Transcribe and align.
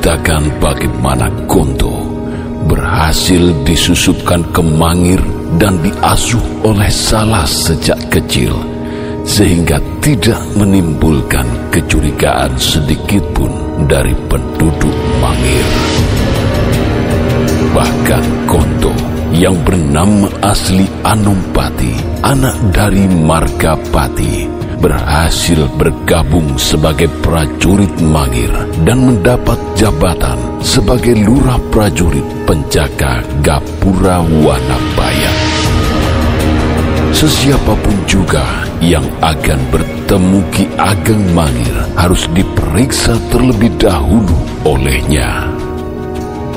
menceritakan 0.00 0.64
bagaimana 0.64 1.28
Gonto 1.44 1.92
berhasil 2.64 3.52
disusupkan 3.68 4.40
ke 4.48 4.64
Mangir 4.64 5.20
dan 5.60 5.76
diasuh 5.84 6.40
oleh 6.64 6.88
Salah 6.88 7.44
sejak 7.44 8.00
kecil 8.08 8.56
sehingga 9.28 9.76
tidak 10.00 10.40
menimbulkan 10.56 11.44
kecurigaan 11.68 12.56
sedikit 12.56 13.20
pun 13.36 13.52
dari 13.84 14.16
penduduk 14.24 14.96
Mangir. 15.20 15.68
Bahkan 17.76 18.24
Gonto 18.48 18.96
yang 19.36 19.60
bernama 19.68 20.32
asli 20.40 20.88
Anompati, 21.04 22.24
anak 22.24 22.56
dari 22.72 23.04
Margapati, 23.04 24.48
berhasil 24.80 25.68
bergabung 25.76 26.56
sebagai 26.56 27.06
prajurit 27.20 27.92
Mangir 28.00 28.50
dan 28.82 29.04
mendapat 29.04 29.60
jabatan 29.76 30.40
sebagai 30.64 31.14
lurah 31.20 31.60
prajurit 31.68 32.24
penjaga 32.48 33.20
Gapura 33.44 34.24
Wanabaya. 34.24 35.32
Sesiapapun 37.12 37.92
juga 38.08 38.64
yang 38.80 39.04
akan 39.20 39.60
bertemu 39.68 40.40
Ki 40.56 40.64
Ageng 40.80 41.20
Mangir 41.36 41.76
harus 42.00 42.24
diperiksa 42.32 43.20
terlebih 43.28 43.76
dahulu 43.76 44.40
olehnya. 44.64 45.44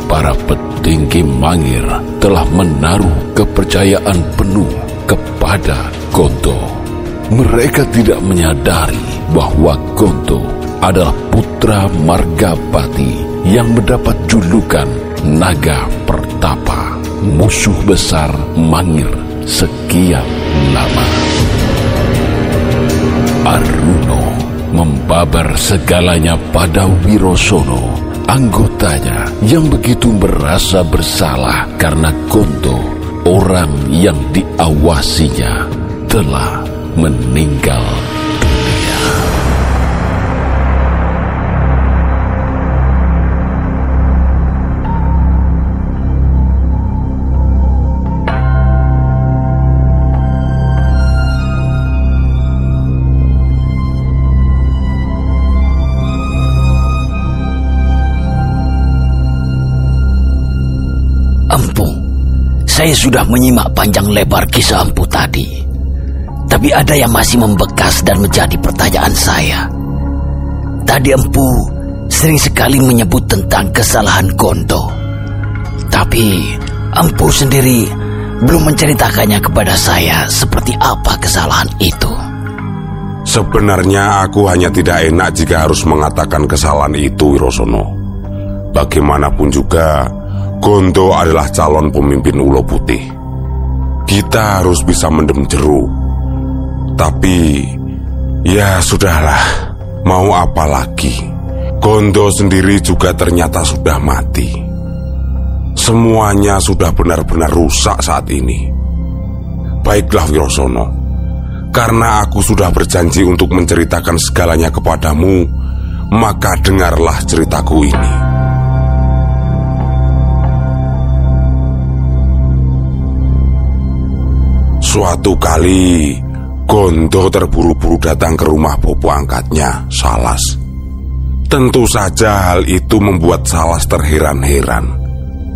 Para 0.08 0.31
petinggi 0.47 1.25
Mangir 1.25 1.83
telah 2.23 2.47
menaruh 2.47 3.35
kepercayaan 3.35 4.19
penuh 4.39 4.71
kepada 5.03 5.91
Gonto. 6.15 6.83
Mereka 7.31 7.88
tidak 7.95 8.19
menyadari 8.19 8.99
bahwa 9.31 9.79
Gonto 9.95 10.43
adalah 10.83 11.16
putra 11.31 11.88
Margapati 11.88 13.23
yang 13.47 13.71
mendapat 13.71 14.15
julukan 14.27 14.88
Naga 15.23 15.88
Pertapa, 16.03 16.99
musuh 17.23 17.75
besar 17.88 18.27
Mangir 18.59 19.07
sekian 19.47 20.27
lama. 20.75 21.07
Aruno 23.43 24.23
membabar 24.71 25.55
segalanya 25.59 26.39
pada 26.52 26.87
Wirosono, 27.03 27.91
anggotanya 28.27 29.27
yang 29.47 29.67
begitu 29.67 30.11
merasa 30.15 30.83
bersalah 30.83 31.67
karena 31.80 32.11
Gonto, 32.31 32.80
orang 33.27 33.91
yang 33.91 34.17
diawasinya, 34.31 35.67
telah 36.08 36.62
meninggal 36.97 37.83
dunia. 38.41 39.02
Empu, 61.54 61.86
saya 62.65 62.93
sudah 62.93 63.21
menyimak 63.30 63.70
panjang 63.77 64.10
lebar 64.10 64.45
kisah 64.49 64.86
Empu 64.86 65.05
tadi. 65.05 65.52
Tapi 66.63 66.79
ada 66.79 66.95
yang 66.95 67.11
masih 67.11 67.43
membekas 67.43 68.07
dan 68.07 68.23
menjadi 68.23 68.55
pertanyaan 68.55 69.11
saya. 69.11 69.67
Tadi 70.87 71.11
Empu 71.11 71.43
sering 72.07 72.39
sekali 72.39 72.79
menyebut 72.79 73.27
tentang 73.27 73.67
kesalahan 73.75 74.31
Gondo. 74.39 74.87
Tapi 75.91 76.55
Empu 76.95 77.27
sendiri 77.35 77.83
belum 78.47 78.71
menceritakannya 78.71 79.43
kepada 79.43 79.75
saya 79.75 80.23
seperti 80.31 80.71
apa 80.79 81.19
kesalahan 81.19 81.67
itu. 81.83 82.15
Sebenarnya 83.27 84.23
aku 84.23 84.47
hanya 84.47 84.71
tidak 84.71 85.03
enak 85.03 85.35
jika 85.35 85.67
harus 85.67 85.83
mengatakan 85.83 86.47
kesalahan 86.47 86.95
itu, 86.95 87.35
Wirosono. 87.35 87.91
Bagaimanapun 88.71 89.51
juga, 89.51 90.07
Gondo 90.63 91.11
adalah 91.11 91.51
calon 91.51 91.91
pemimpin 91.91 92.39
Ulo 92.39 92.63
Putih. 92.63 93.03
Kita 94.07 94.63
harus 94.63 94.80
bisa 94.87 95.11
mendem 95.11 95.43
jeruk. 95.51 96.02
Tapi, 96.93 97.65
ya 98.45 98.77
sudahlah, 98.80 99.73
mau 100.05 100.30
apa 100.33 100.64
lagi? 100.70 101.14
Gondo 101.83 102.31
sendiri 102.31 102.80
juga 102.80 103.11
ternyata 103.11 103.59
sudah 103.65 103.99
mati. 103.99 104.55
Semuanya 105.73 106.61
sudah 106.61 106.95
benar-benar 106.95 107.52
rusak 107.52 107.99
saat 107.99 108.30
ini. 108.31 108.71
Baiklah 109.83 110.31
Wirosono, 110.31 110.86
karena 111.76 112.23
aku 112.23 112.39
sudah 112.39 112.71
berjanji 112.71 113.25
untuk 113.27 113.52
menceritakan 113.52 114.15
segalanya 114.15 114.71
kepadamu, 114.71 115.43
maka 116.14 116.55
dengarlah 116.64 117.20
ceritaku 117.27 117.89
ini. 117.89 118.14
Suatu 124.80 125.36
kali, 125.36 126.15
Gondo 126.73 127.30
terburu-buru 127.30 128.01
datang 128.01 128.34
ke 128.34 128.50
rumah 128.50 128.74
bopo 128.81 129.06
angkatnya, 129.06 129.86
Salas. 129.94 130.42
Tentu 131.45 131.86
saja 131.86 132.50
hal 132.50 132.66
itu 132.66 132.98
membuat 132.98 133.45
Salas 133.45 133.86
terheran-heran. 133.86 134.81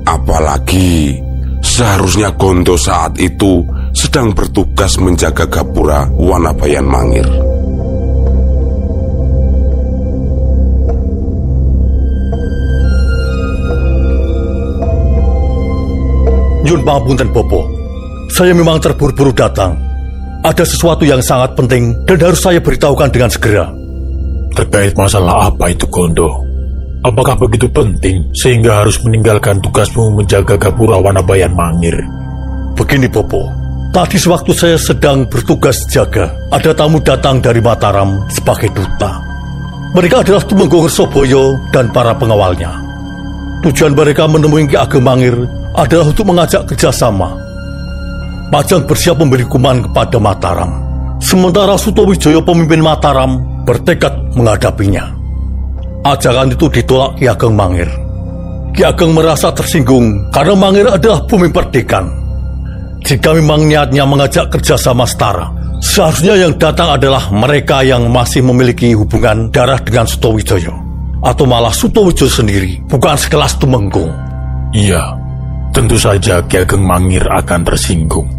Apalagi 0.06 1.18
seharusnya 1.66 2.30
Gondo 2.38 2.78
saat 2.78 3.18
itu 3.18 3.66
sedang 3.98 4.30
bertugas 4.30 5.02
menjaga 5.02 5.50
Gapura 5.50 6.06
Wanabayan 6.06 6.86
Mangir. 6.86 7.26
Yun 16.62 16.86
pangapunten 16.86 17.34
Bopo. 17.34 17.66
Saya 18.30 18.54
memang 18.54 18.78
terburu-buru 18.78 19.34
datang. 19.34 19.87
Ada 20.47 20.63
sesuatu 20.63 21.03
yang 21.03 21.19
sangat 21.19 21.59
penting 21.59 21.91
dan 22.08 22.24
harus 22.24 22.40
saya 22.40 22.63
beritahukan 22.63 23.12
dengan 23.12 23.28
segera. 23.28 23.68
Terkait 24.56 24.96
masalah 24.96 25.52
apa 25.52 25.75
itu 25.75 25.84
Gondo? 25.91 26.40
Apakah 27.03 27.35
begitu 27.35 27.68
penting 27.68 28.24
sehingga 28.31 28.80
harus 28.80 28.96
meninggalkan 29.03 29.59
tugasmu 29.59 30.16
menjaga 30.16 30.56
Gapura 30.56 31.03
Wanabayan 31.03 31.52
Mangir? 31.52 32.00
Begini 32.80 33.12
Bopo, 33.12 33.44
tadi 33.91 34.16
sewaktu 34.16 34.56
saya 34.56 34.80
sedang 34.80 35.28
bertugas 35.28 35.84
jaga, 35.91 36.31
ada 36.47 36.72
tamu 36.72 37.03
datang 37.03 37.44
dari 37.44 37.59
Mataram 37.59 38.24
sebagai 38.31 38.72
duta. 38.72 39.19
Mereka 40.00 40.24
adalah 40.24 40.48
Tumenggung 40.48 40.88
Soboyo 40.88 41.60
dan 41.75 41.92
para 41.92 42.16
pengawalnya. 42.16 42.72
Tujuan 43.68 43.92
mereka 43.92 44.31
menemui 44.31 44.63
Ki 44.72 44.80
Ageng 44.80 45.04
Mangir 45.04 45.36
adalah 45.75 46.07
untuk 46.07 46.24
mengajak 46.24 46.63
kerjasama. 46.72 47.47
Pajang 48.48 48.88
bersiap 48.88 49.20
memberi 49.20 49.44
hukuman 49.44 49.84
kepada 49.84 50.18
Mataram. 50.24 50.72
Sementara 51.20 51.76
Sutowijoyo 51.76 52.40
pemimpin 52.48 52.80
Mataram 52.80 53.44
bertekad 53.68 54.32
menghadapinya. 54.40 55.12
Ajakan 56.08 56.56
itu 56.56 56.72
ditolak 56.72 57.20
Ki 57.20 57.28
Ageng 57.28 57.52
Mangir. 57.52 57.92
Ki 58.72 58.88
Ageng 58.88 59.12
merasa 59.12 59.52
tersinggung 59.52 60.32
karena 60.32 60.56
Mangir 60.56 60.88
adalah 60.88 61.28
bumi 61.28 61.52
perdikan. 61.52 62.08
Jika 63.04 63.36
memang 63.36 63.68
niatnya 63.68 64.08
mengajak 64.08 64.48
kerjasama 64.48 65.04
setara, 65.04 65.52
seharusnya 65.84 66.40
yang 66.40 66.56
datang 66.56 66.96
adalah 66.96 67.28
mereka 67.36 67.84
yang 67.84 68.08
masih 68.08 68.48
memiliki 68.48 68.96
hubungan 68.96 69.52
darah 69.52 69.84
dengan 69.84 70.08
Sutowijoyo. 70.08 70.72
Atau 71.20 71.44
malah 71.44 71.76
Sutowijoyo 71.76 72.32
sendiri, 72.32 72.80
bukan 72.88 73.20
sekelas 73.20 73.60
Tumenggung. 73.60 74.14
Iya, 74.72 75.20
tentu 75.76 76.00
saja 76.00 76.40
Ki 76.48 76.64
Ageng 76.64 76.88
Mangir 76.88 77.28
akan 77.28 77.68
tersinggung. 77.68 78.37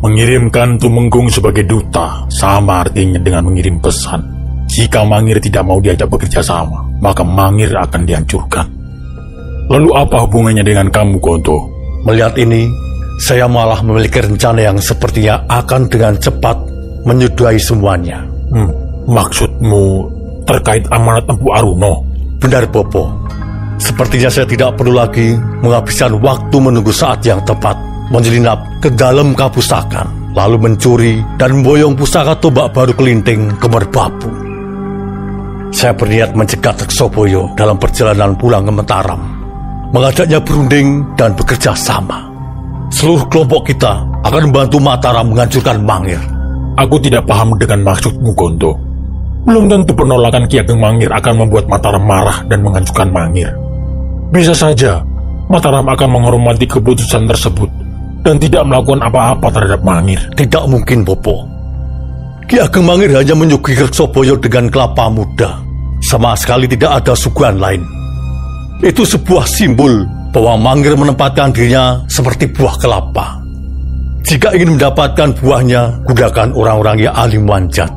Mengirimkan 0.00 0.80
Tumenggung 0.80 1.28
sebagai 1.28 1.68
duta 1.68 2.24
sama 2.32 2.80
artinya 2.80 3.20
dengan 3.20 3.52
mengirim 3.52 3.76
pesan. 3.84 4.24
Jika 4.70 5.04
Mangir 5.04 5.36
tidak 5.42 5.66
mau 5.66 5.76
diajak 5.76 6.08
bekerja 6.08 6.40
sama, 6.40 6.80
maka 7.04 7.20
Mangir 7.20 7.68
akan 7.68 8.08
dihancurkan. 8.08 8.66
Lalu 9.68 9.90
apa 9.92 10.24
hubungannya 10.24 10.64
dengan 10.64 10.88
kamu, 10.88 11.20
Gonto? 11.20 11.68
Melihat 12.08 12.32
ini, 12.40 12.64
saya 13.20 13.44
malah 13.44 13.84
memiliki 13.84 14.24
rencana 14.24 14.64
yang 14.64 14.80
sepertinya 14.80 15.44
akan 15.46 15.84
dengan 15.86 16.16
cepat 16.16 16.56
menyudahi 17.04 17.60
semuanya. 17.60 18.24
Hmm, 18.50 18.72
maksudmu 19.04 20.08
terkait 20.48 20.88
amanat 20.88 21.28
Empu 21.28 21.52
Aruno? 21.52 22.02
Benar, 22.40 22.64
Bopo. 22.72 23.12
Sepertinya 23.80 24.28
saya 24.28 24.44
tidak 24.44 24.76
perlu 24.76 24.96
lagi 24.96 25.36
menghabiskan 25.64 26.20
waktu 26.20 26.56
menunggu 26.56 26.92
saat 26.92 27.24
yang 27.24 27.40
tepat 27.48 27.79
menyelinap 28.10 28.82
ke 28.82 28.90
dalam 28.92 29.32
kapusakan. 29.32 30.20
lalu 30.34 30.56
mencuri 30.62 31.14
dan 31.36 31.58
memboyong 31.58 31.98
pusaka 31.98 32.38
tombak 32.38 32.70
baru 32.70 32.94
kelinting 32.94 33.50
ke 33.58 33.66
merbabu. 33.66 34.30
Saya 35.70 35.94
berniat 35.94 36.34
mencegat 36.34 36.82
Reksoboyo 36.82 37.54
dalam 37.54 37.78
perjalanan 37.78 38.34
pulang 38.34 38.66
ke 38.66 38.72
Mataram, 38.74 39.22
mengajaknya 39.94 40.42
berunding 40.42 41.06
dan 41.14 41.34
bekerja 41.34 41.74
sama. 41.74 42.26
Seluruh 42.90 43.22
kelompok 43.30 43.70
kita 43.70 44.02
akan 44.26 44.50
membantu 44.50 44.82
Mataram 44.82 45.26
menghancurkan 45.30 45.78
Mangir. 45.82 46.18
Aku 46.74 46.98
tidak 46.98 47.26
paham 47.26 47.54
dengan 47.58 47.86
maksudmu, 47.86 48.34
Gondo. 48.34 48.74
Belum 49.46 49.70
tentu 49.70 49.94
penolakan 49.94 50.46
Ki 50.50 50.58
Ageng 50.58 50.82
Mangir 50.82 51.10
akan 51.10 51.46
membuat 51.46 51.70
Mataram 51.70 52.02
marah 52.02 52.42
dan 52.50 52.66
menghancurkan 52.66 53.14
Mangir. 53.14 53.50
Bisa 54.34 54.54
saja, 54.54 55.02
Mataram 55.46 55.86
akan 55.86 56.18
menghormati 56.18 56.66
keputusan 56.66 57.30
tersebut 57.30 57.79
dan 58.20 58.36
tidak 58.36 58.62
melakukan 58.68 59.00
apa-apa 59.04 59.46
terhadap 59.52 59.80
Mangir. 59.80 60.20
Tidak 60.36 60.64
mungkin, 60.68 61.04
Bopo. 61.04 61.46
Ki 62.50 62.58
Ageng 62.58 62.82
Mangir 62.82 63.14
hanya 63.14 63.38
menyuguhi 63.38 63.78
Reksoboyo 63.78 64.34
dengan 64.42 64.66
kelapa 64.66 65.06
muda. 65.06 65.62
Sama 66.02 66.34
sekali 66.34 66.66
tidak 66.66 67.04
ada 67.04 67.14
suguhan 67.14 67.62
lain. 67.62 67.78
Itu 68.82 69.06
sebuah 69.06 69.46
simbol 69.46 70.02
bahwa 70.34 70.58
Mangir 70.58 70.98
menempatkan 70.98 71.54
dirinya 71.54 72.02
seperti 72.10 72.50
buah 72.50 72.74
kelapa. 72.82 73.38
Jika 74.26 74.50
ingin 74.58 74.76
mendapatkan 74.76 75.30
buahnya, 75.38 76.02
gunakan 76.10 76.48
orang-orang 76.50 76.96
yang 77.06 77.14
ahli 77.14 77.38
manjat. 77.38 77.90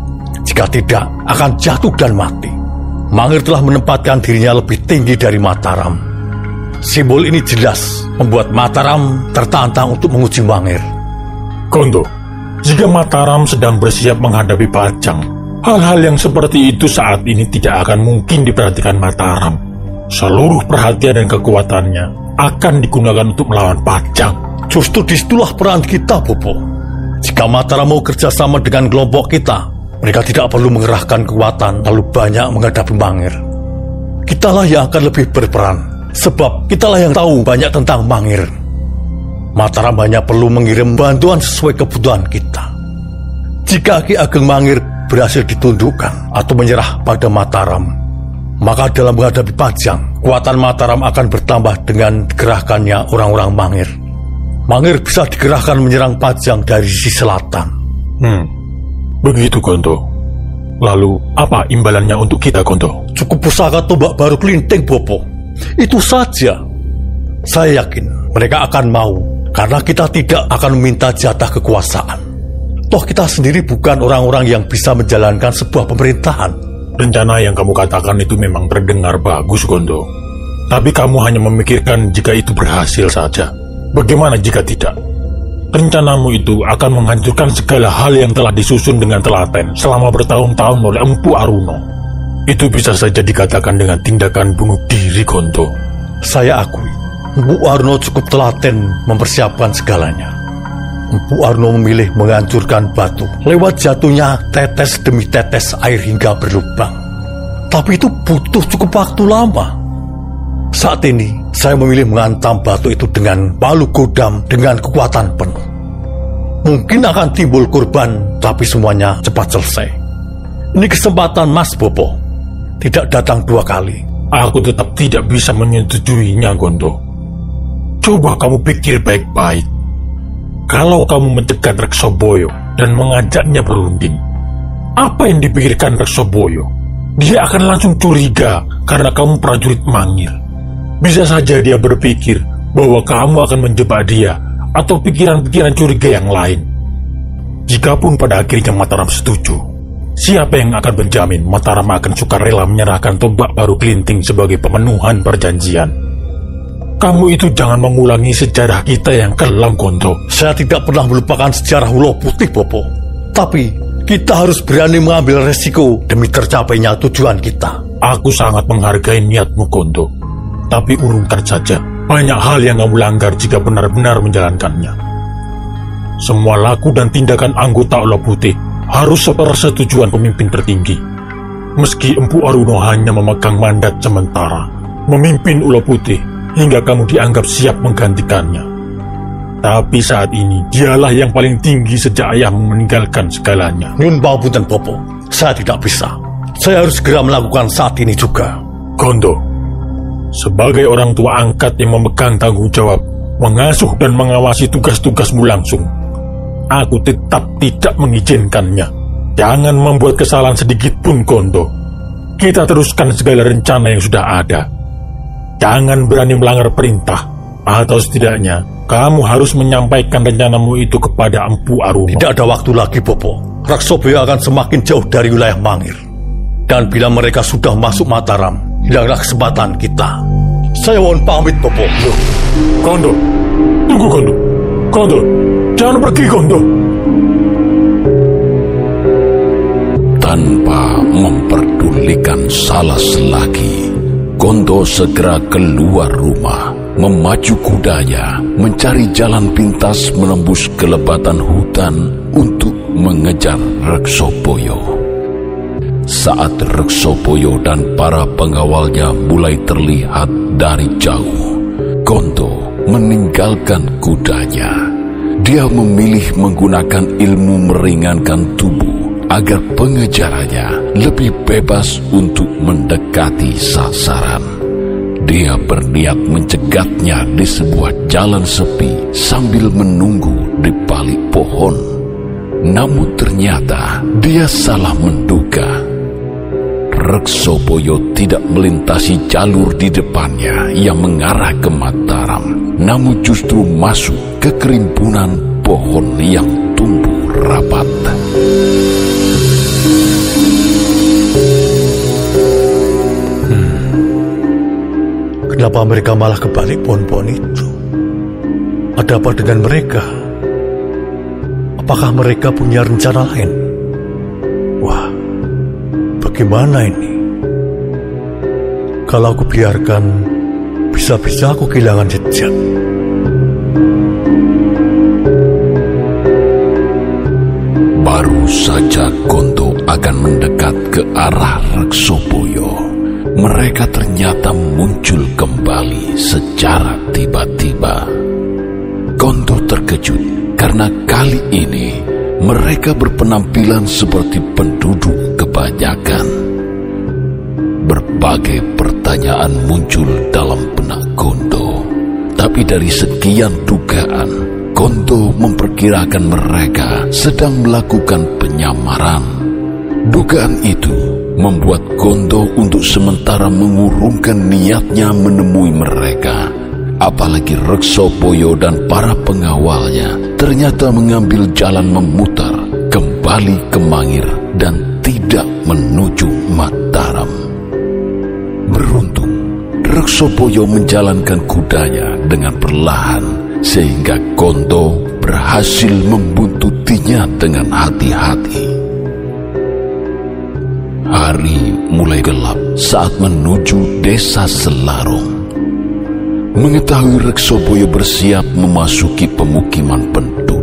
Jika 0.46 0.70
tidak, 0.70 1.06
akan 1.26 1.58
jatuh 1.58 1.94
dan 1.98 2.14
mati. 2.14 2.52
Mangir 3.14 3.42
telah 3.42 3.62
menempatkan 3.62 4.22
dirinya 4.22 4.58
lebih 4.62 4.82
tinggi 4.86 5.18
dari 5.18 5.38
Mataram. 5.38 6.13
Simbol 6.84 7.24
ini 7.24 7.40
jelas 7.48 8.04
membuat 8.20 8.52
Mataram 8.52 9.32
tertantang 9.32 9.96
untuk 9.96 10.12
menguji 10.12 10.44
Mangir. 10.44 10.84
Gondo, 11.72 12.04
jika 12.60 12.84
Mataram 12.92 13.48
sedang 13.48 13.80
bersiap 13.80 14.20
menghadapi 14.20 14.68
Pajang, 14.68 15.24
hal-hal 15.64 16.04
yang 16.04 16.20
seperti 16.20 16.76
itu 16.76 16.84
saat 16.92 17.24
ini 17.24 17.48
tidak 17.48 17.88
akan 17.88 18.04
mungkin 18.04 18.44
diperhatikan 18.44 19.00
Mataram. 19.00 19.56
Seluruh 20.12 20.68
perhatian 20.68 21.24
dan 21.24 21.28
kekuatannya 21.32 22.06
akan 22.36 22.74
digunakan 22.84 23.32
untuk 23.32 23.48
melawan 23.48 23.80
Pajang. 23.88 24.36
Justru 24.68 25.08
di 25.08 25.16
situlah 25.16 25.56
peran 25.56 25.80
kita, 25.80 26.20
Bobo. 26.20 26.52
Jika 27.24 27.48
Mataram 27.48 27.96
mau 27.96 28.04
kerjasama 28.04 28.60
dengan 28.60 28.92
kelompok 28.92 29.32
kita, 29.32 29.72
mereka 30.04 30.20
tidak 30.20 30.52
perlu 30.52 30.68
mengerahkan 30.68 31.24
kekuatan 31.24 31.80
lalu 31.88 32.04
banyak 32.12 32.44
menghadapi 32.52 32.92
Mangir. 32.92 33.32
Kitalah 34.28 34.68
yang 34.68 34.92
akan 34.92 35.02
lebih 35.08 35.32
berperan, 35.32 35.93
sebab 36.14 36.70
kitalah 36.70 37.02
yang 37.02 37.14
tahu 37.14 37.42
banyak 37.42 37.70
tentang 37.74 38.06
Mangir. 38.06 38.46
Mataram 39.54 39.94
hanya 40.02 40.22
perlu 40.22 40.50
mengirim 40.50 40.98
bantuan 40.98 41.38
sesuai 41.38 41.78
kebutuhan 41.78 42.26
kita. 42.26 42.74
Jika 43.70 44.02
Ki 44.06 44.18
Ageng 44.18 44.46
Mangir 44.50 44.82
berhasil 45.10 45.46
ditundukkan 45.46 46.34
atau 46.34 46.54
menyerah 46.58 47.02
pada 47.06 47.30
Mataram, 47.30 47.86
maka 48.62 48.90
dalam 48.90 49.14
menghadapi 49.14 49.54
Pajang, 49.54 50.22
kekuatan 50.22 50.58
Mataram 50.58 51.02
akan 51.06 51.26
bertambah 51.30 51.76
dengan 51.86 52.26
dikerahkannya 52.30 53.14
orang-orang 53.14 53.52
Mangir. 53.54 53.90
Mangir 54.66 54.98
bisa 55.02 55.28
dikerahkan 55.28 55.78
menyerang 55.82 56.18
Pajang 56.18 56.66
dari 56.66 56.90
sisi 56.90 57.22
selatan. 57.22 57.68
Hmm, 58.22 58.44
begitu 59.22 59.62
Gondo. 59.62 60.02
Lalu, 60.82 61.16
apa 61.38 61.64
imbalannya 61.70 62.18
untuk 62.18 62.42
kita, 62.42 62.66
Gondo? 62.66 63.06
Cukup 63.14 63.38
pusaka 63.48 63.86
tombak 63.86 64.18
baru 64.18 64.36
kelinting, 64.36 64.82
Bopo. 64.84 65.33
Itu 65.78 65.98
saja. 66.02 66.60
Saya 67.44 67.84
yakin 67.84 68.34
mereka 68.34 68.66
akan 68.66 68.86
mau, 68.90 69.14
karena 69.54 69.80
kita 69.84 70.10
tidak 70.10 70.44
akan 70.50 70.80
meminta 70.80 71.14
jatah 71.14 71.50
kekuasaan. 71.54 72.20
Toh 72.90 73.04
kita 73.06 73.26
sendiri 73.26 73.66
bukan 73.66 74.02
orang-orang 74.02 74.46
yang 74.50 74.64
bisa 74.66 74.94
menjalankan 74.94 75.54
sebuah 75.54 75.86
pemerintahan. 75.90 76.52
Rencana 76.94 77.42
yang 77.42 77.58
kamu 77.58 77.74
katakan 77.74 78.22
itu 78.22 78.38
memang 78.38 78.70
terdengar 78.70 79.18
bagus, 79.18 79.66
Gondo. 79.66 80.06
Tapi 80.70 80.94
kamu 80.94 81.18
hanya 81.26 81.42
memikirkan 81.42 82.14
jika 82.14 82.34
itu 82.38 82.54
berhasil 82.54 83.10
saja. 83.10 83.50
Bagaimana 83.94 84.38
jika 84.38 84.62
tidak? 84.62 84.94
Rencanamu 85.74 86.30
itu 86.38 86.62
akan 86.66 87.02
menghancurkan 87.02 87.50
segala 87.50 87.90
hal 87.90 88.14
yang 88.14 88.30
telah 88.30 88.54
disusun 88.54 89.02
dengan 89.02 89.22
telaten 89.26 89.74
selama 89.74 90.14
bertahun-tahun 90.14 90.80
oleh 90.86 91.02
Empu 91.02 91.34
Aruno. 91.34 91.93
Itu 92.44 92.68
bisa 92.68 92.92
saja 92.92 93.24
dikatakan 93.24 93.80
dengan 93.80 94.00
tindakan 94.04 94.52
bunuh 94.56 94.76
diri, 94.92 95.24
Gondo. 95.24 95.72
Saya 96.24 96.60
akui, 96.60 96.92
Empu 97.34 97.58
Arno 97.66 97.98
cukup 97.98 98.30
telaten 98.30 98.94
mempersiapkan 99.10 99.74
segalanya. 99.74 100.30
Empu 101.10 101.42
Arno 101.42 101.74
memilih 101.74 102.14
menghancurkan 102.14 102.94
batu 102.94 103.26
lewat 103.42 103.82
jatuhnya 103.82 104.38
tetes 104.54 105.02
demi 105.02 105.26
tetes 105.26 105.74
air 105.82 105.98
hingga 105.98 106.38
berlubang. 106.38 106.94
Tapi 107.74 107.98
itu 107.98 108.06
butuh 108.06 108.62
cukup 108.70 108.92
waktu 108.94 109.24
lama. 109.26 109.74
Saat 110.74 111.06
ini, 111.10 111.34
saya 111.58 111.74
memilih 111.74 112.06
menghantam 112.10 112.62
batu 112.62 112.94
itu 112.94 113.10
dengan 113.10 113.50
palu 113.58 113.90
godam 113.90 114.46
dengan 114.46 114.78
kekuatan 114.78 115.34
penuh. 115.34 115.66
Mungkin 116.70 117.02
akan 117.02 117.28
timbul 117.34 117.66
korban, 117.66 118.38
tapi 118.38 118.62
semuanya 118.62 119.18
cepat 119.26 119.58
selesai. 119.58 119.88
Ini 120.78 120.86
kesempatan 120.86 121.50
Mas 121.50 121.74
Bobo. 121.74 122.23
Tidak 122.84 123.08
datang 123.08 123.48
dua 123.48 123.64
kali. 123.64 123.96
Aku 124.28 124.60
tetap 124.60 124.92
tidak 124.92 125.24
bisa 125.32 125.56
menyetujuinya, 125.56 126.52
Gondo. 126.60 127.00
Coba 128.04 128.36
kamu 128.36 128.60
pikir 128.60 129.00
baik-baik. 129.00 129.64
Kalau 130.68 131.08
kamu 131.08 131.40
mencegat 131.40 131.80
Reksoboyo 131.80 132.52
dan 132.76 132.92
mengajaknya 132.92 133.64
berunding, 133.64 134.20
apa 135.00 135.32
yang 135.32 135.40
dipikirkan 135.40 135.96
Reksoboyo? 135.96 136.68
Dia 137.24 137.48
akan 137.48 137.72
langsung 137.72 137.94
curiga 137.96 138.60
karena 138.84 139.16
kamu 139.16 139.40
prajurit 139.40 139.80
mangir. 139.88 140.34
Bisa 141.00 141.24
saja 141.24 141.64
dia 141.64 141.80
berpikir 141.80 142.44
bahwa 142.76 143.00
kamu 143.00 143.38
akan 143.48 143.60
menjebak 143.70 144.12
dia 144.12 144.36
atau 144.76 145.00
pikiran-pikiran 145.00 145.72
curiga 145.72 146.20
yang 146.20 146.28
lain. 146.28 146.60
Jikapun 147.64 148.20
pada 148.20 148.44
akhirnya 148.44 148.76
Mataram 148.76 149.08
setuju, 149.08 149.56
siapa 150.14 150.62
yang 150.62 150.74
akan 150.78 150.94
menjamin 151.06 151.42
Mataram 151.46 151.90
akan 151.90 152.14
sukarela 152.14 152.64
menyerahkan 152.70 153.18
tombak 153.18 153.52
baru 153.58 153.78
kelinting 153.78 154.22
sebagai 154.22 154.62
pemenuhan 154.62 155.22
perjanjian? 155.26 155.90
Kamu 157.04 157.26
itu 157.36 157.52
jangan 157.52 157.84
mengulangi 157.84 158.32
sejarah 158.32 158.80
kita 158.88 159.12
yang 159.12 159.36
kelam, 159.36 159.76
Gondo. 159.76 160.16
Saya 160.32 160.56
tidak 160.56 160.88
pernah 160.88 161.04
melupakan 161.04 161.52
sejarah 161.52 161.92
Ulo 161.92 162.16
Putih, 162.16 162.48
Bopo. 162.48 162.80
Tapi 163.36 163.76
kita 164.08 164.40
harus 164.40 164.64
berani 164.64 165.04
mengambil 165.04 165.44
resiko 165.44 166.00
demi 166.08 166.32
tercapainya 166.32 166.96
tujuan 167.04 167.44
kita. 167.44 167.84
Aku 168.00 168.32
sangat 168.32 168.64
menghargai 168.72 169.20
niatmu, 169.20 169.68
Gondo. 169.68 170.08
Tapi 170.72 170.96
urungkan 170.96 171.44
saja. 171.44 171.76
Banyak 172.08 172.40
hal 172.40 172.64
yang 172.64 172.80
kamu 172.80 172.96
langgar 172.96 173.36
jika 173.36 173.60
benar-benar 173.60 174.24
menjalankannya. 174.24 174.96
Semua 176.24 176.56
laku 176.56 176.96
dan 176.96 177.12
tindakan 177.12 177.52
anggota 177.60 178.00
Ulo 178.00 178.16
Putih 178.24 178.56
harus 178.88 179.22
sepersetujuan 179.28 180.10
pemimpin 180.12 180.48
tertinggi. 180.52 180.98
Meski 181.74 182.14
Empu 182.14 182.44
Aruno 182.46 182.78
hanya 182.84 183.10
memegang 183.10 183.58
mandat 183.58 183.98
sementara, 183.98 184.70
memimpin 185.10 185.64
Ulo 185.66 185.82
Putih 185.82 186.22
hingga 186.54 186.80
kamu 186.86 187.10
dianggap 187.10 187.46
siap 187.48 187.76
menggantikannya. 187.82 188.62
Tapi 189.64 190.00
saat 190.04 190.30
ini 190.36 190.60
dialah 190.70 191.10
yang 191.16 191.32
paling 191.32 191.56
tinggi 191.64 191.96
sejak 191.96 192.36
ayahmu 192.36 192.76
meninggalkan 192.76 193.32
segalanya. 193.32 193.96
Nyun 193.96 194.20
dan 194.52 194.68
Popo, 194.68 195.00
saya 195.32 195.56
tidak 195.56 195.80
bisa. 195.88 196.12
Saya 196.60 196.84
harus 196.84 197.00
segera 197.00 197.24
melakukan 197.24 197.72
saat 197.72 197.96
ini 197.98 198.12
juga. 198.14 198.60
Gondo, 199.00 199.34
sebagai 200.36 200.86
orang 200.86 201.16
tua 201.16 201.42
angkat 201.42 201.80
yang 201.80 201.96
memegang 201.96 202.38
tanggung 202.38 202.70
jawab, 202.70 203.02
mengasuh 203.42 203.90
dan 203.98 204.14
mengawasi 204.14 204.70
tugas-tugasmu 204.70 205.48
langsung, 205.48 205.82
aku 206.82 206.98
tetap 207.06 207.44
tidak 207.62 207.94
mengizinkannya. 208.02 208.88
Jangan 209.34 209.76
membuat 209.78 210.18
kesalahan 210.18 210.58
sedikit 210.58 210.94
pun, 211.02 211.22
Gondo. 211.26 211.66
Kita 212.38 212.66
teruskan 212.66 213.14
segala 213.14 213.46
rencana 213.46 213.94
yang 213.94 214.02
sudah 214.02 214.24
ada. 214.42 214.62
Jangan 215.62 216.10
berani 216.10 216.34
melanggar 216.38 216.70
perintah, 216.74 217.22
atau 217.64 217.98
setidaknya 217.98 218.62
kamu 218.84 219.24
harus 219.24 219.56
menyampaikan 219.56 220.28
rencanamu 220.28 220.76
itu 220.76 221.00
kepada 221.00 221.48
Empu 221.48 221.80
Aruno. 221.80 222.12
Tidak 222.12 222.36
ada 222.36 222.44
waktu 222.44 222.72
lagi, 222.76 223.00
Popo. 223.00 223.64
Raksoboyo 223.64 224.28
akan 224.28 224.40
semakin 224.44 224.80
jauh 224.84 225.06
dari 225.08 225.32
wilayah 225.32 225.56
Mangir. 225.56 225.96
Dan 226.68 226.92
bila 226.92 227.08
mereka 227.08 227.40
sudah 227.40 227.72
masuk 227.80 228.12
Mataram, 228.12 228.60
hilanglah 228.84 229.16
kesempatan 229.16 229.80
kita. 229.80 230.20
Saya 230.84 231.00
mohon 231.00 231.24
pamit, 231.24 231.56
Popo. 231.64 231.86
Loh, 231.88 232.18
Kondo, 232.84 233.12
tunggu 233.88 234.08
Kondo. 234.12 234.34
Kondo, 234.94 235.20
jangan 235.84 236.00
pergi 236.00 236.26
Kondo. 236.32 236.60
Tanpa 240.24 240.82
memperdulikan 241.04 242.42
Salas 242.48 243.04
lagi, 243.28 243.92
Gondo 244.40 244.88
segera 244.88 245.44
keluar 245.52 246.08
rumah, 246.08 246.72
memacu 246.96 247.60
kudanya, 247.60 248.40
mencari 248.40 249.12
jalan 249.12 249.52
pintas 249.52 250.08
menembus 250.16 250.72
kelebatan 250.80 251.44
hutan 251.44 251.96
untuk 252.32 252.72
mengejar 252.96 253.60
Reksopoyo. 253.84 254.80
Saat 256.08 256.64
Reksopoyo 256.64 257.60
dan 257.60 257.84
para 258.00 258.24
pengawalnya 258.40 259.12
mulai 259.12 259.60
terlihat 259.68 260.32
dari 260.56 260.88
jauh, 260.96 261.60
Gondo 262.08 262.72
meninggalkan 262.88 264.00
kudanya. 264.00 264.93
Dia 265.44 265.68
memilih 265.68 266.40
menggunakan 266.40 267.20
ilmu 267.20 267.68
meringankan 267.68 268.56
tubuh 268.56 269.28
agar 269.28 269.60
pengejarannya 269.76 270.96
lebih 270.96 271.36
bebas 271.44 272.00
untuk 272.16 272.48
mendekati 272.48 273.52
sasaran. 273.60 274.40
Dia 275.28 275.60
berniat 275.60 276.16
mencegatnya 276.16 277.28
di 277.36 277.44
sebuah 277.44 278.08
jalan 278.08 278.48
sepi 278.48 279.12
sambil 279.12 279.68
menunggu 279.68 280.64
di 280.64 280.72
balik 280.88 281.20
pohon. 281.36 281.76
Namun 282.64 283.12
ternyata 283.20 284.00
dia 284.24 284.48
salah 284.48 284.96
menduga. 284.96 285.93
Reksoboyo 287.04 288.16
tidak 288.16 288.40
melintasi 288.48 289.28
jalur 289.28 289.76
di 289.76 289.92
depannya 289.92 290.72
yang 290.72 291.04
mengarah 291.04 291.52
ke 291.60 291.68
Mataram, 291.68 292.48
namun 292.80 293.20
justru 293.20 293.60
masuk 293.60 294.16
ke 294.40 294.48
kerimpunan 294.56 295.36
pohon 295.68 296.16
yang 296.24 296.48
tumbuh 296.80 297.28
rapat. 297.44 297.84
Kenapa 305.52 305.80
mereka 305.84 306.12
malah 306.16 306.40
kebalik 306.40 306.80
pohon-pohon 306.88 307.28
itu? 307.28 307.68
Ada 308.96 309.20
apa 309.20 309.32
dengan 309.36 309.60
mereka? 309.60 310.04
Apakah 311.84 312.16
mereka 312.16 312.48
punya 312.56 312.88
rencana 312.88 313.28
lain? 313.28 313.63
Wah, 316.34 316.42
bagaimana 316.42 316.90
ini? 316.90 317.14
Kalau 319.06 319.38
aku 319.38 319.46
biarkan, 319.46 320.04
bisa-bisa 320.90 321.54
aku 321.54 321.70
kehilangan 321.70 322.10
jejak. 322.10 322.50
Baru 328.02 328.42
saja 328.50 329.14
Gonto 329.30 329.78
akan 329.86 330.16
mendekat 330.26 330.76
ke 330.90 331.06
arah 331.14 331.62
Reksoboyo 331.78 332.82
mereka 333.38 333.86
ternyata 333.94 334.50
muncul 334.58 335.22
kembali 335.38 336.18
secara 336.18 336.98
tiba-tiba. 337.14 338.10
Konto 339.22 339.62
terkejut 339.70 340.58
karena 340.58 340.90
kali 341.06 341.38
ini 341.54 342.02
mereka 342.42 342.98
berpenampilan 342.98 343.86
seperti 343.86 344.42
penduduk 344.58 345.33
kebanyakan. 345.44 346.26
Berbagai 347.84 348.64
pertanyaan 348.80 349.52
muncul 349.68 350.08
dalam 350.32 350.72
benak 350.72 351.04
Gondo, 351.20 351.84
tapi 352.40 352.64
dari 352.64 352.88
sekian 352.88 353.52
dugaan, 353.68 354.30
Gondo 354.72 355.36
memperkirakan 355.36 356.24
mereka 356.32 357.12
sedang 357.12 357.60
melakukan 357.60 358.40
penyamaran. 358.40 359.24
Dugaan 360.08 360.64
itu 360.64 360.96
membuat 361.36 361.84
Gondo 362.00 362.48
untuk 362.56 362.80
sementara 362.80 363.52
mengurungkan 363.52 364.48
niatnya 364.48 365.12
menemui 365.12 365.76
mereka. 365.76 366.48
Apalagi 367.04 367.60
Reksopoyo 367.60 368.56
dan 368.56 368.88
para 368.88 369.12
pengawalnya 369.28 370.16
ternyata 370.40 370.88
mengambil 370.88 371.52
jalan 371.52 371.92
memutar 371.92 372.56
kembali 372.88 373.58
ke 373.68 373.80
Mangir 373.82 374.28
dan 374.56 374.93
tidak 375.04 375.46
menuju 375.68 376.26
Mataram. 376.56 377.30
Beruntung, 378.72 379.32
Reksopoyo 379.84 380.64
menjalankan 380.66 381.44
kudanya 381.46 382.16
dengan 382.26 382.56
perlahan 382.58 383.24
sehingga 383.62 384.18
Gondo 384.34 384.98
berhasil 385.20 385.92
membuntutinya 385.92 387.28
dengan 387.38 387.68
hati-hati. 387.70 388.64
Hari 391.14 391.60
mulai 391.94 392.20
gelap 392.26 392.58
saat 392.74 393.14
menuju 393.20 394.02
desa 394.02 394.50
Selarong. 394.50 395.46
Mengetahui 396.54 397.18
Reksoboyo 397.28 397.90
bersiap 397.90 398.46
memasuki 398.54 399.26
pemukiman 399.26 400.10
penduduk, 400.14 400.63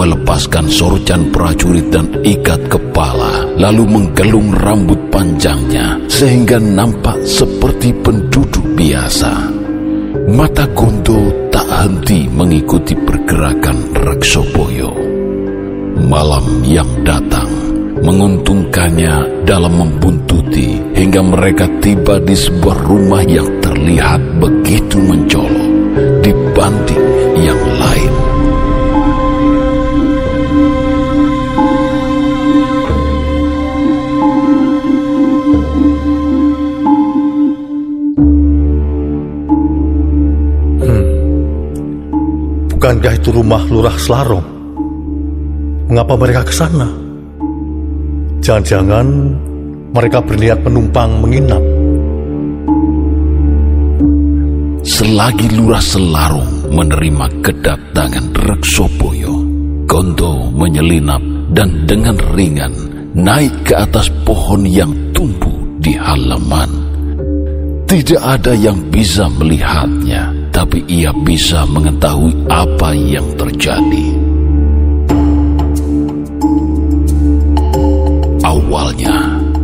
melepaskan 0.00 0.64
sorjan 0.72 1.28
prajurit 1.28 1.92
dan 1.92 2.08
ikat 2.24 2.72
kepala, 2.72 3.44
lalu 3.60 3.84
menggelung 3.84 4.56
rambut 4.56 4.96
panjangnya 5.12 6.00
sehingga 6.08 6.56
nampak 6.56 7.20
seperti 7.28 7.92
penduduk 8.00 8.64
biasa. 8.72 9.52
Mata 10.32 10.64
Konto 10.72 11.52
tak 11.52 11.68
henti 11.68 12.24
mengikuti 12.32 12.96
pergerakan 12.96 13.92
Reksoboyo. 13.92 14.88
Malam 16.00 16.64
yang 16.64 16.88
datang 17.04 17.50
menguntungkannya 18.00 19.44
dalam 19.44 19.76
membuntuti 19.76 20.80
hingga 20.96 21.20
mereka 21.20 21.68
tiba 21.84 22.16
di 22.24 22.32
sebuah 22.32 22.88
rumah 22.88 23.20
yang 23.28 23.60
terlihat 23.60 24.40
begitu 24.40 24.96
mencolok 24.96 25.68
dibanding 26.24 27.04
yang 27.36 27.60
lain. 27.76 28.39
Bukankah 42.90 43.22
itu 43.22 43.30
rumah 43.30 43.62
lurah 43.70 43.94
Selarong? 43.94 44.42
Mengapa 45.86 46.18
mereka 46.18 46.42
ke 46.42 46.50
sana? 46.50 46.90
Jangan-jangan 48.42 49.06
mereka 49.94 50.18
berniat 50.18 50.58
menumpang 50.66 51.22
menginap. 51.22 51.62
Selagi 54.82 55.54
lurah 55.54 55.78
Selarung 55.78 56.66
menerima 56.74 57.26
kedatangan 57.46 58.26
Reksopoyo, 58.34 59.38
Gondo 59.86 60.50
menyelinap 60.50 61.22
dan 61.54 61.86
dengan 61.86 62.18
ringan 62.34 62.74
naik 63.14 63.70
ke 63.70 63.78
atas 63.78 64.10
pohon 64.26 64.66
yang 64.66 64.90
tumbuh 65.14 65.78
di 65.78 65.94
halaman. 65.94 66.90
Tidak 67.86 68.18
ada 68.18 68.50
yang 68.50 68.82
bisa 68.90 69.30
melihatnya, 69.30 70.39
tapi 70.50 70.82
ia 70.90 71.14
bisa 71.24 71.64
mengetahui 71.66 72.46
apa 72.50 72.90
yang 72.94 73.26
terjadi. 73.38 74.06
Awalnya, 78.44 79.16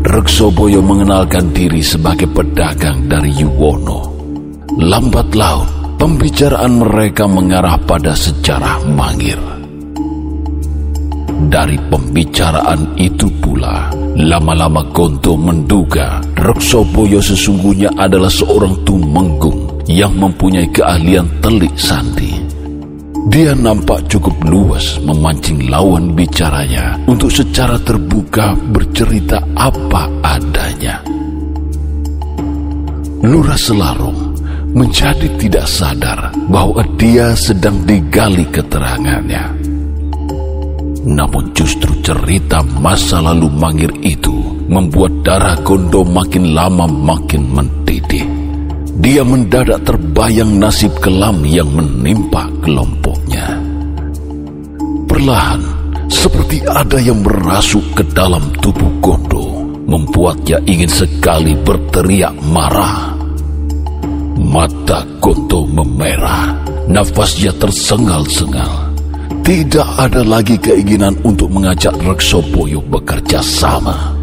Reksoboyo 0.07 0.79
mengenalkan 0.81 1.51
diri 1.51 1.83
sebagai 1.83 2.31
pedagang 2.31 3.11
dari 3.11 3.35
Yuwono. 3.35 4.15
Lambat 4.79 5.35
laun, 5.35 5.69
pembicaraan 5.99 6.83
mereka 6.83 7.27
mengarah 7.27 7.75
pada 7.83 8.15
sejarah 8.15 8.87
Mangir. 8.87 9.39
Dari 11.47 11.77
pembicaraan 11.93 12.97
itu 12.97 13.29
pula, 13.43 13.93
lama-lama 14.17 14.83
Gonto 14.89 15.37
menduga 15.37 16.19
Reksoboyo 16.33 17.21
sesungguhnya 17.21 17.93
adalah 17.99 18.33
seorang 18.33 18.81
tumenggung 18.89 19.76
yang 19.87 20.15
mempunyai 20.19 20.67
keahlian 20.75 21.27
telik 21.39 21.75
sandi. 21.79 22.35
Dia 23.27 23.59
nampak 23.59 24.07
cukup 24.07 24.39
luas 24.47 25.03
memancing 25.03 25.67
lawan 25.67 26.15
bicaranya 26.15 26.95
untuk 27.11 27.27
secara 27.27 27.75
terbuka 27.83 28.55
bercerita 28.71 29.43
apa 29.59 30.07
adanya. 30.23 31.03
Lurah 33.27 33.59
Selarong 33.59 34.39
menjadi 34.77 35.27
tidak 35.43 35.67
sadar 35.67 36.31
bahwa 36.47 36.85
dia 36.95 37.35
sedang 37.35 37.83
digali 37.83 38.47
keterangannya. 38.47 39.45
Namun 41.07 41.55
justru 41.55 41.95
cerita 42.03 42.63
masa 42.83 43.23
lalu 43.23 43.47
Mangir 43.51 43.91
itu 44.03 44.35
membuat 44.67 45.23
darah 45.23 45.59
Gondo 45.63 46.03
makin 46.03 46.55
lama 46.55 46.87
makin 46.87 47.43
mendidih. 47.47 48.36
Dia 48.97 49.21
mendadak 49.21 49.85
terbayang 49.85 50.57
nasib 50.57 50.89
kelam 51.05 51.45
yang 51.45 51.69
menimpa 51.69 52.49
kelompoknya. 52.65 53.61
Perlahan, 55.05 55.63
seperti 56.09 56.65
ada 56.65 56.97
yang 56.97 57.21
merasuk 57.21 57.85
ke 57.93 58.03
dalam 58.17 58.41
tubuh 58.65 58.89
Gondo, 59.05 59.69
membuatnya 59.85 60.57
ingin 60.65 60.89
sekali 60.89 61.53
berteriak 61.61 62.33
marah. 62.49 63.13
Mata 64.41 65.05
Gondo 65.21 65.69
memerah, 65.69 66.57
nafasnya 66.89 67.53
tersengal-sengal. 67.61 68.97
Tidak 69.45 69.89
ada 70.01 70.25
lagi 70.25 70.57
keinginan 70.57 71.15
untuk 71.21 71.53
mengajak 71.53 71.95
Reksoboyo 72.01 72.81
bekerja 72.81 73.45
sama. 73.45 74.16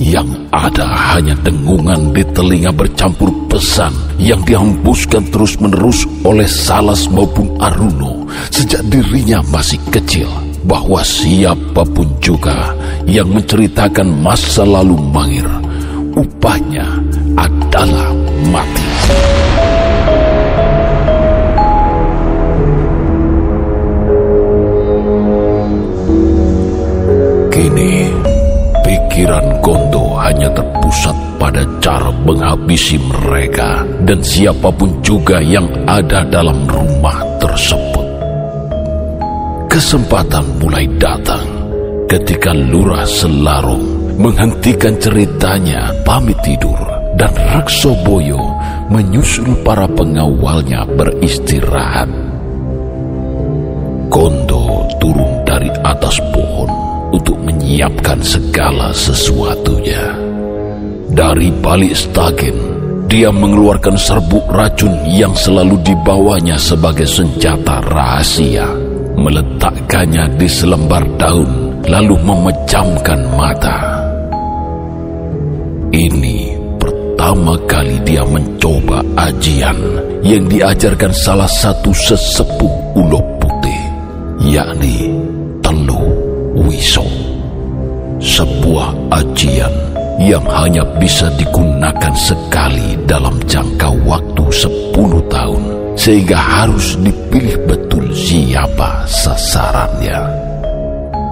Yang 0.00 0.48
ada 0.48 0.88
hanya 1.12 1.36
dengungan 1.44 2.16
di 2.16 2.24
telinga 2.32 2.72
bercampur 2.72 3.28
pesan 3.52 3.92
yang 4.16 4.40
dihembuskan 4.48 5.28
terus-menerus 5.28 6.08
oleh 6.24 6.48
Salas 6.48 7.04
maupun 7.12 7.52
Aruno 7.60 8.24
sejak 8.48 8.80
dirinya 8.88 9.44
masih 9.52 9.76
kecil 9.92 10.32
bahwa 10.64 11.04
siapa 11.04 11.84
pun 11.84 12.08
juga 12.24 12.72
yang 13.04 13.28
menceritakan 13.28 14.08
masa 14.24 14.64
lalu 14.64 14.96
Mangir, 14.96 15.48
upahnya 16.16 16.86
adalah 17.36 18.12
mati. 18.48 19.39
Pada 31.50 31.66
cara 31.82 32.14
menghabisi 32.14 32.94
mereka 33.10 33.82
dan 34.06 34.22
siapa 34.22 34.70
pun 34.70 35.02
juga 35.02 35.42
yang 35.42 35.66
ada 35.82 36.22
dalam 36.22 36.62
rumah 36.62 37.26
tersebut. 37.42 38.06
Kesempatan 39.66 40.46
mulai 40.62 40.86
datang 40.94 41.42
ketika 42.06 42.54
Lurah 42.54 43.02
Selarung 43.02 43.82
menghentikan 44.14 44.94
ceritanya 45.02 45.90
pamit 46.06 46.38
tidur 46.46 46.78
dan 47.18 47.34
Reksoboyo 47.34 48.38
menyusul 48.86 49.50
para 49.66 49.90
pengawalnya 49.90 50.86
beristirahat. 50.86 52.06
Gondo 54.06 54.86
turun 55.02 55.42
dari 55.42 55.66
atas 55.82 56.14
pohon 56.30 56.70
untuk 57.10 57.42
menyiapkan 57.42 58.22
segala 58.22 58.94
sesuatunya. 58.94 60.30
Dari 61.20 61.52
balik 61.52 61.92
stagen, 61.92 62.56
dia 63.04 63.28
mengeluarkan 63.28 63.92
serbuk 63.92 64.40
racun 64.48 65.04
yang 65.04 65.36
selalu 65.36 65.76
dibawanya 65.84 66.56
sebagai 66.56 67.04
senjata 67.04 67.84
rahasia, 67.92 68.64
meletakkannya 69.20 70.40
di 70.40 70.48
selembar 70.48 71.04
daun, 71.20 71.76
lalu 71.84 72.16
memejamkan 72.24 73.20
mata. 73.36 74.00
Ini 75.92 76.56
pertama 76.80 77.52
kali 77.68 78.00
dia 78.00 78.24
mencoba 78.24 79.04
ajian 79.20 79.76
yang 80.24 80.48
diajarkan 80.48 81.12
salah 81.12 81.52
satu 81.52 81.92
sesepuh 81.92 82.96
ulo 82.96 83.20
putih, 83.36 83.82
yakni 84.56 85.12
Teluh 85.60 86.08
Wiso. 86.64 87.04
Sebuah 88.24 88.96
ajian 89.20 89.89
yang 90.20 90.44
hanya 90.52 90.84
bisa 91.00 91.32
digunakan 91.40 92.12
sekali 92.12 92.92
dalam 93.08 93.40
jangka 93.48 93.88
waktu 94.04 94.44
10 94.52 95.32
tahun 95.32 95.62
sehingga 95.96 96.36
harus 96.36 97.00
dipilih 97.00 97.56
betul 97.64 98.04
siapa 98.12 99.08
sasarannya. 99.08 100.20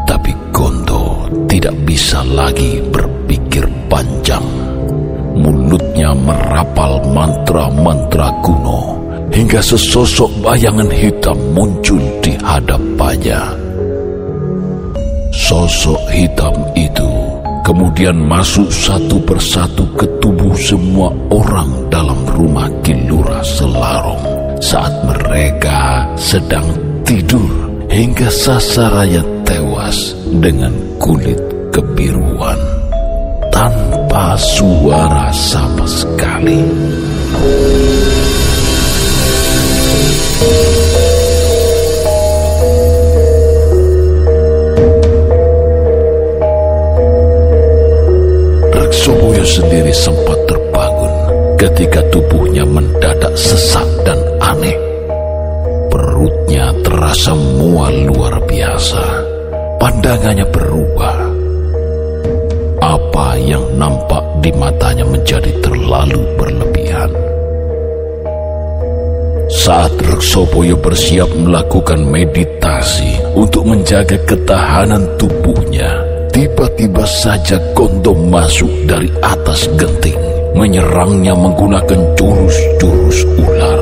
Tapi 0.08 0.32
Gondo 0.48 1.28
tidak 1.44 1.76
bisa 1.84 2.24
lagi 2.32 2.80
berpikir 2.88 3.68
panjang. 3.92 4.44
Mulutnya 5.36 6.16
merapal 6.16 7.04
mantra-mantra 7.12 8.32
kuno 8.40 8.96
hingga 9.28 9.60
sesosok 9.60 10.32
bayangan 10.40 10.88
hitam 10.88 11.36
muncul 11.52 12.00
di 12.24 12.32
hadapannya. 12.40 13.42
Sosok 15.28 16.02
hitam 16.10 16.56
itu 16.74 17.17
kemudian 17.68 18.16
masuk 18.16 18.72
satu 18.72 19.20
persatu 19.28 19.84
ke 19.92 20.08
tubuh 20.24 20.56
semua 20.56 21.12
orang 21.28 21.68
dalam 21.92 22.16
rumah 22.32 22.64
Kilura 22.80 23.44
Selarong 23.44 24.24
saat 24.56 24.88
mereka 25.04 26.08
sedang 26.16 26.64
tidur 27.04 27.68
hingga 27.92 28.32
sasarannya 28.32 29.20
tewas 29.44 30.16
dengan 30.40 30.72
kulit 30.96 31.36
kebiruan 31.68 32.56
tanpa 33.52 34.32
suara 34.40 35.28
sama 35.28 35.84
sekali. 35.84 36.64
Pandangannya 60.08 60.48
berubah. 60.48 61.16
Apa 62.80 63.36
yang 63.44 63.60
nampak 63.76 64.24
di 64.40 64.48
matanya 64.56 65.04
menjadi 65.04 65.52
terlalu 65.60 66.24
berlebihan. 66.32 67.12
Saat 69.52 69.92
Reksoboyo 70.00 70.80
bersiap 70.80 71.28
melakukan 71.36 72.08
meditasi 72.08 73.20
untuk 73.36 73.68
menjaga 73.68 74.16
ketahanan 74.24 75.04
tubuhnya, 75.20 75.92
Tiba-tiba 76.32 77.04
saja 77.04 77.60
Gondo 77.76 78.16
masuk 78.16 78.88
dari 78.88 79.12
atas 79.20 79.68
genting, 79.76 80.16
menyerangnya 80.56 81.36
menggunakan 81.36 82.16
jurus-jurus 82.16 83.28
ular. 83.44 83.77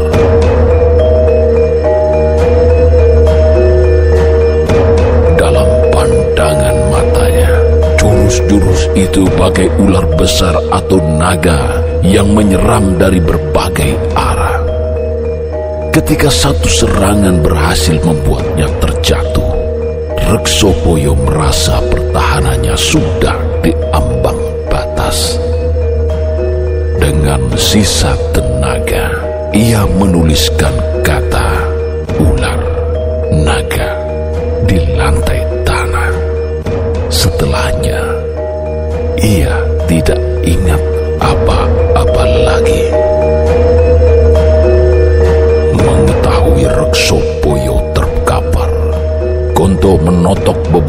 Jurus-jurus 8.47 8.83
itu 8.95 9.27
bagai 9.35 9.67
ular 9.83 10.07
besar 10.15 10.55
atau 10.71 11.03
naga 11.19 11.83
yang 12.07 12.31
menyerang 12.31 12.95
dari 12.95 13.19
berbagai 13.19 13.99
arah. 14.15 14.63
Ketika 15.91 16.31
satu 16.31 16.69
serangan 16.71 17.43
berhasil 17.43 17.99
membuatnya 18.07 18.71
terjatuh, 18.79 19.51
Reksopoyo 20.27 21.15
merasa 21.19 21.79
pertahanannya 21.91 22.75
sudah 22.79 23.37
di 23.63 23.75
ambang 23.91 24.39
batas. 24.71 25.39
Dengan 27.03 27.51
sisa 27.59 28.15
tenaga, 28.31 29.11
ia 29.55 29.83
menuliskan 29.87 30.75
kata 31.03 31.26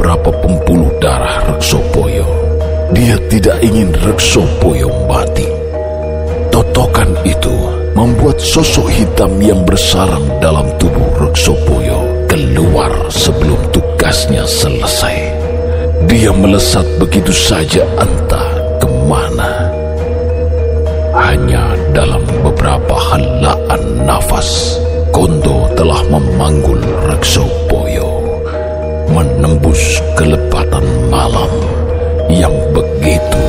beberapa 0.07 0.31
pembuluh 0.39 0.87
darah 1.03 1.51
Reksopoyo. 1.51 2.23
Dia 2.95 3.19
tidak 3.27 3.59
ingin 3.59 3.91
Reksopoyo 4.07 4.87
mati. 5.03 5.43
Totokan 6.47 7.11
itu 7.27 7.51
membuat 7.91 8.39
sosok 8.39 8.87
hitam 8.87 9.35
yang 9.43 9.67
bersarang 9.67 10.23
dalam 10.39 10.63
tubuh 10.79 11.11
Reksopoyo 11.19 12.23
keluar 12.31 12.87
sebelum 13.11 13.59
tugasnya 13.75 14.47
selesai. 14.47 15.27
Dia 16.07 16.31
melesat 16.31 16.87
begitu 17.03 17.35
saja 17.35 17.83
entah 17.99 18.47
ke 18.79 18.87
mana. 19.11 19.67
Hanya 21.19 21.75
dalam 21.91 22.23
beberapa 22.47 22.95
helaan 23.11 24.07
nafas, 24.07 24.79
Kondo 25.11 25.67
telah 25.75 25.99
memanggul 26.07 26.79
Reksopoyo 27.11 28.16
menembus 29.17 29.97
kelepatan 30.13 30.85
malam 31.09 31.49
yang 32.29 32.53
begitu 32.69 33.41